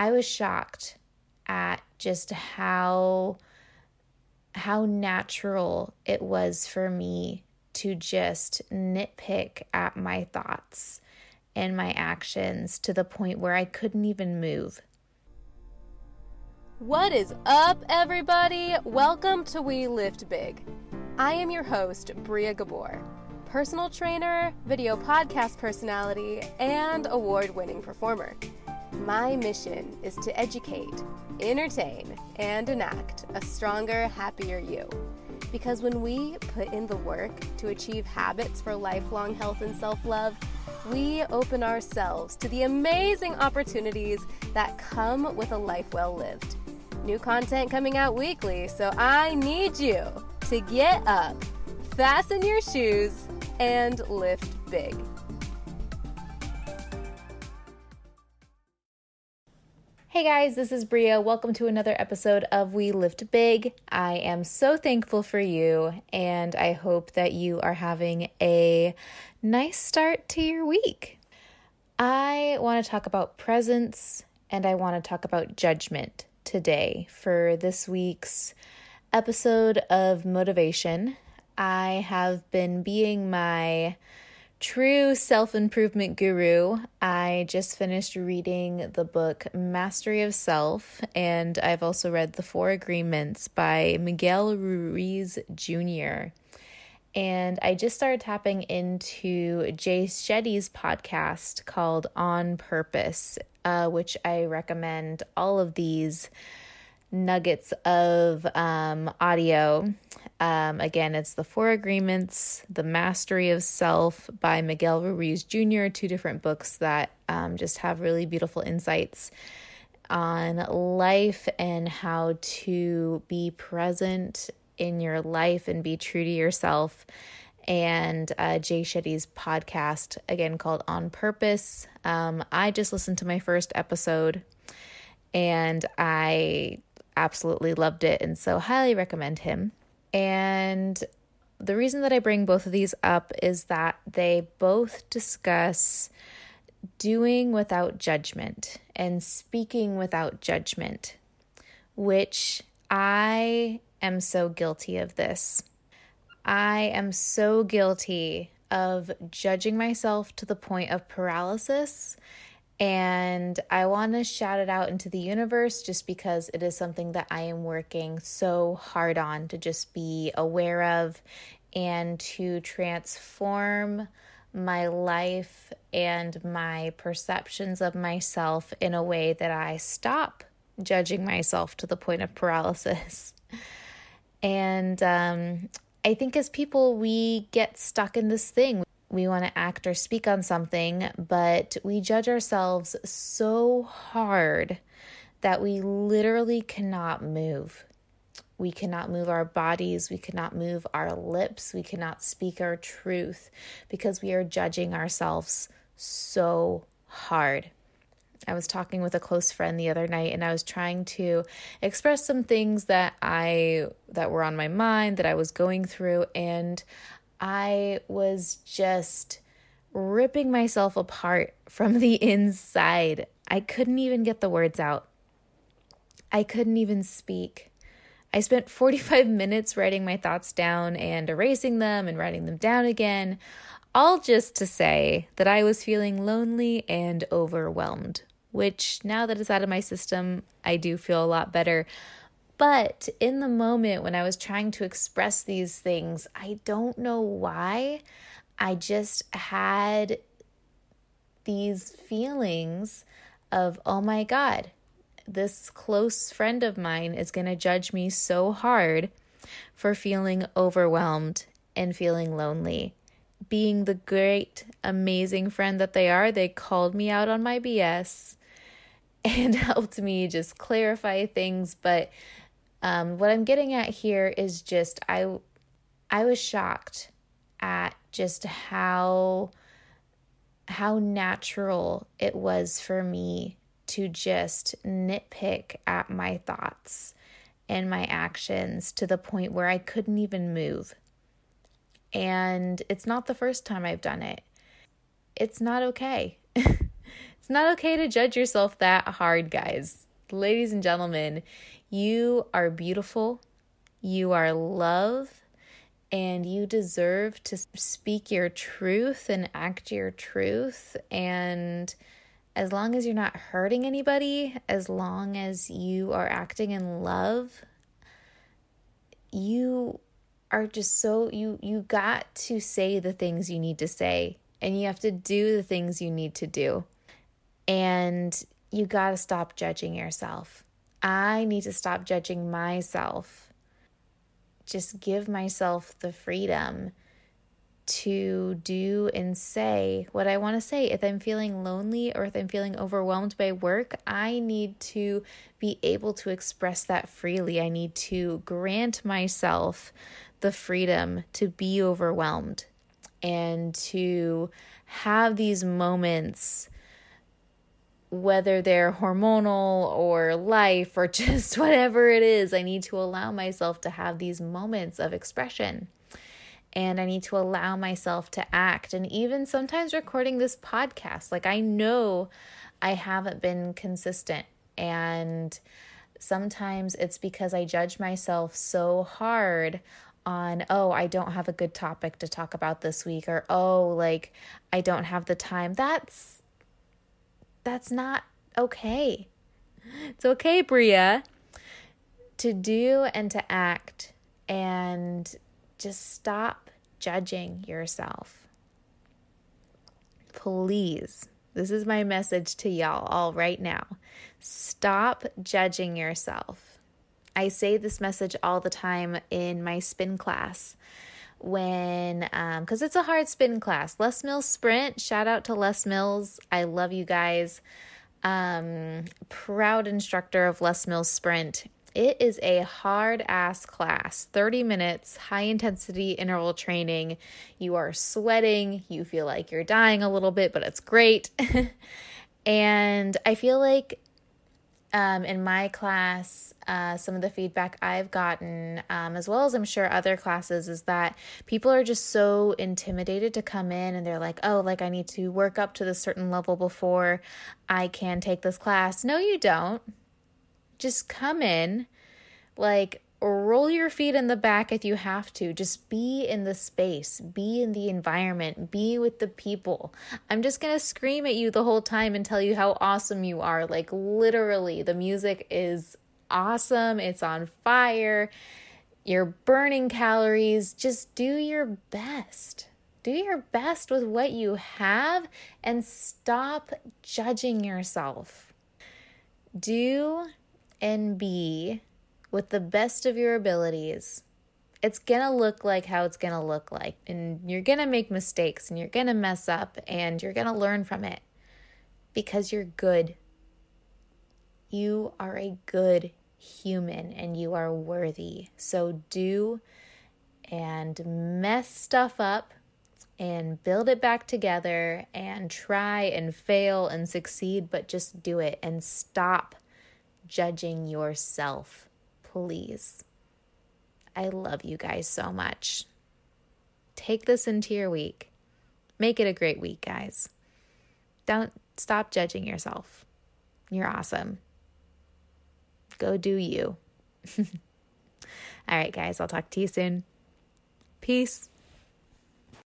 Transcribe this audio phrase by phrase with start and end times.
[0.00, 0.96] I was shocked
[1.48, 3.38] at just how
[4.54, 11.00] how natural it was for me to just nitpick at my thoughts
[11.56, 14.80] and my actions to the point where I couldn't even move.
[16.78, 18.76] What is up, everybody?
[18.84, 20.62] Welcome to We Lift Big.
[21.18, 23.02] I am your host, Bria Gabor,
[23.46, 28.36] personal trainer, video podcast personality, and award winning performer.
[29.08, 31.02] My mission is to educate,
[31.40, 34.86] entertain, and enact a stronger, happier you.
[35.50, 40.04] Because when we put in the work to achieve habits for lifelong health and self
[40.04, 40.36] love,
[40.92, 44.20] we open ourselves to the amazing opportunities
[44.52, 46.56] that come with a life well lived.
[47.02, 50.04] New content coming out weekly, so I need you
[50.50, 51.42] to get up,
[51.96, 53.26] fasten your shoes,
[53.58, 54.94] and lift big.
[60.18, 61.20] Hey guys, this is Bria.
[61.20, 63.72] Welcome to another episode of We Lift Big.
[63.88, 68.96] I am so thankful for you, and I hope that you are having a
[69.42, 71.20] nice start to your week.
[72.00, 77.56] I want to talk about presence and I want to talk about judgment today for
[77.56, 78.54] this week's
[79.12, 81.16] episode of Motivation.
[81.56, 83.94] I have been being my
[84.60, 86.78] true self improvement guru.
[87.00, 92.70] I just finished reading the book Mastery of Self, and I've also read The Four
[92.70, 96.32] Agreements by Miguel Ruiz Jr.
[97.14, 104.44] And I just started tapping into Jay Shetty's podcast called On Purpose, uh, which I
[104.44, 106.30] recommend all of these
[107.10, 109.92] nuggets of um, audio.
[110.40, 116.08] Um, again, it's The Four Agreements, The Mastery of Self by Miguel Ruiz Jr., two
[116.08, 119.30] different books that um, just have really beautiful insights
[120.10, 127.04] on life and how to be present in your life and be true to yourself.
[127.66, 131.86] And uh, Jay Shetty's podcast, again called On Purpose.
[132.04, 134.42] Um, I just listened to my first episode
[135.34, 136.78] and I
[137.18, 139.72] absolutely loved it and so highly recommend him.
[140.14, 141.02] And
[141.58, 146.10] the reason that I bring both of these up is that they both discuss
[146.98, 151.16] doing without judgment and speaking without judgment,
[151.96, 155.62] which I am so guilty of this.
[156.44, 162.16] I am so guilty of judging myself to the point of paralysis
[162.80, 167.12] and I want to shout it out into the universe just because it is something
[167.12, 171.20] that I am working so hard on to just be aware of
[171.74, 174.08] and to transform
[174.54, 180.44] my life and my perceptions of myself in a way that I stop
[180.80, 183.34] judging myself to the point of paralysis.
[184.40, 185.68] And um,
[186.04, 189.94] I think as people, we get stuck in this thing we want to act or
[189.94, 194.78] speak on something, but we judge ourselves so hard
[195.40, 197.84] that we literally cannot move.
[198.58, 203.50] We cannot move our bodies, we cannot move our lips, we cannot speak our truth
[203.88, 207.70] because we are judging ourselves so hard.
[208.46, 211.44] I was talking with a close friend the other night and I was trying to
[211.82, 216.26] express some things that I that were on my mind that I was going through
[216.34, 216.82] and
[217.40, 219.40] I was just
[219.92, 223.26] ripping myself apart from the inside.
[223.48, 225.08] I couldn't even get the words out.
[226.30, 227.70] I couldn't even speak.
[228.32, 232.84] I spent 45 minutes writing my thoughts down and erasing them and writing them down
[232.84, 233.38] again,
[233.94, 238.22] all just to say that I was feeling lonely and overwhelmed,
[238.52, 241.86] which now that it's out of my system, I do feel a lot better.
[242.58, 247.20] But in the moment when I was trying to express these things, I don't know
[247.20, 248.02] why.
[248.58, 250.18] I just had
[251.44, 253.04] these feelings
[253.52, 254.72] of, oh my God,
[255.26, 259.10] this close friend of mine is going to judge me so hard
[259.74, 261.46] for feeling overwhelmed
[261.76, 262.94] and feeling lonely.
[263.48, 268.34] Being the great, amazing friend that they are, they called me out on my BS
[269.24, 271.76] and helped me just clarify things.
[271.80, 272.10] But
[272.82, 275.38] um, what I'm getting at here is just I
[276.10, 277.10] I was shocked
[277.60, 279.50] at just how
[280.68, 287.14] how natural it was for me to just nitpick at my thoughts
[287.68, 290.94] and my actions to the point where I couldn't even move.
[292.12, 294.42] And it's not the first time I've done it.
[295.36, 296.38] It's not okay.
[296.54, 300.07] it's not okay to judge yourself that hard, guys.
[300.30, 301.42] Ladies and gentlemen,
[301.88, 303.40] you are beautiful,
[304.02, 305.40] you are love,
[306.12, 310.98] and you deserve to speak your truth and act your truth.
[311.10, 311.94] And
[312.54, 317.62] as long as you're not hurting anybody, as long as you are acting in love,
[319.32, 319.98] you
[320.50, 324.78] are just so you you got to say the things you need to say and
[324.78, 326.84] you have to do the things you need to do.
[327.66, 330.64] And you got to stop judging yourself.
[331.02, 333.52] I need to stop judging myself.
[334.66, 336.92] Just give myself the freedom
[337.88, 340.90] to do and say what I want to say.
[340.90, 345.22] If I'm feeling lonely or if I'm feeling overwhelmed by work, I need to
[345.58, 347.60] be able to express that freely.
[347.60, 349.92] I need to grant myself
[350.40, 352.66] the freedom to be overwhelmed
[353.22, 354.50] and to
[354.84, 356.68] have these moments
[358.10, 363.80] whether they're hormonal or life or just whatever it is, I need to allow myself
[363.82, 365.88] to have these moments of expression.
[366.72, 368.92] And I need to allow myself to act.
[368.92, 372.28] And even sometimes recording this podcast, like I know
[372.80, 374.46] I haven't been consistent.
[374.76, 375.58] And
[376.18, 379.80] sometimes it's because I judge myself so hard
[380.26, 383.88] on, oh, I don't have a good topic to talk about this week, or oh,
[383.88, 384.32] like
[384.72, 385.72] I don't have the time.
[385.72, 386.37] That's
[387.68, 388.22] that's not
[388.56, 389.28] okay.
[390.08, 391.22] It's okay, Bria,
[392.38, 394.14] to do and to act
[394.48, 395.36] and
[395.78, 398.48] just stop judging yourself.
[400.32, 403.84] Please, this is my message to y'all all right now.
[404.40, 406.78] Stop judging yourself.
[407.36, 410.74] I say this message all the time in my spin class
[411.40, 413.96] when um because um, it's a hard spin class.
[413.98, 416.40] Les mills sprint shout out to les mills.
[416.50, 417.60] I love you guys.
[418.24, 421.66] Um, proud instructor of les mills sprint.
[421.94, 424.28] It is a hard ass class.
[424.32, 427.16] 30 minutes high intensity interval training.
[427.58, 428.84] You are sweating.
[428.88, 431.30] You feel like you're dying a little bit but it's great.
[432.46, 434.00] And i feel like
[434.92, 439.54] um, in my class, uh, some of the feedback I've gotten, um, as well as
[439.54, 444.06] I'm sure other classes, is that people are just so intimidated to come in and
[444.06, 447.20] they're like, oh, like I need to work up to this certain level before
[447.68, 449.04] I can take this class.
[449.04, 449.82] No, you don't.
[450.78, 451.86] Just come in.
[452.56, 455.52] Like, roll your feet in the back if you have to.
[455.52, 459.92] Just be in the space, be in the environment, be with the people.
[460.30, 463.24] I'm just going to scream at you the whole time and tell you how awesome
[463.24, 463.66] you are.
[463.66, 465.96] Like, literally, the music is
[466.30, 468.30] awesome, it's on fire.
[469.04, 470.74] You're burning calories.
[470.74, 472.68] Just do your best.
[473.02, 475.28] Do your best with what you have
[475.64, 476.72] and stop
[477.02, 478.52] judging yourself.
[479.58, 480.26] Do
[480.80, 481.80] and be
[482.30, 484.22] with the best of your abilities,
[484.82, 486.96] it's going to look like how it's going to look like.
[487.06, 490.46] And you're going to make mistakes and you're going to mess up and you're going
[490.46, 491.20] to learn from it
[492.14, 493.14] because you're good.
[494.70, 498.48] You are a good human and you are worthy.
[498.56, 499.60] So do
[500.50, 501.00] and
[501.40, 502.54] mess stuff up
[503.18, 508.58] and build it back together and try and fail and succeed, but just do it
[508.62, 509.56] and stop
[510.28, 511.87] judging yourself
[512.32, 513.04] please.
[514.14, 515.84] I love you guys so much.
[516.96, 518.30] Take this into your week.
[518.98, 520.28] Make it a great week, guys.
[521.26, 523.04] Don't stop judging yourself.
[523.70, 524.38] You're awesome.
[525.98, 526.76] Go do you.
[527.38, 527.44] All
[528.78, 530.04] right, guys, I'll talk to you soon.
[531.00, 531.48] Peace.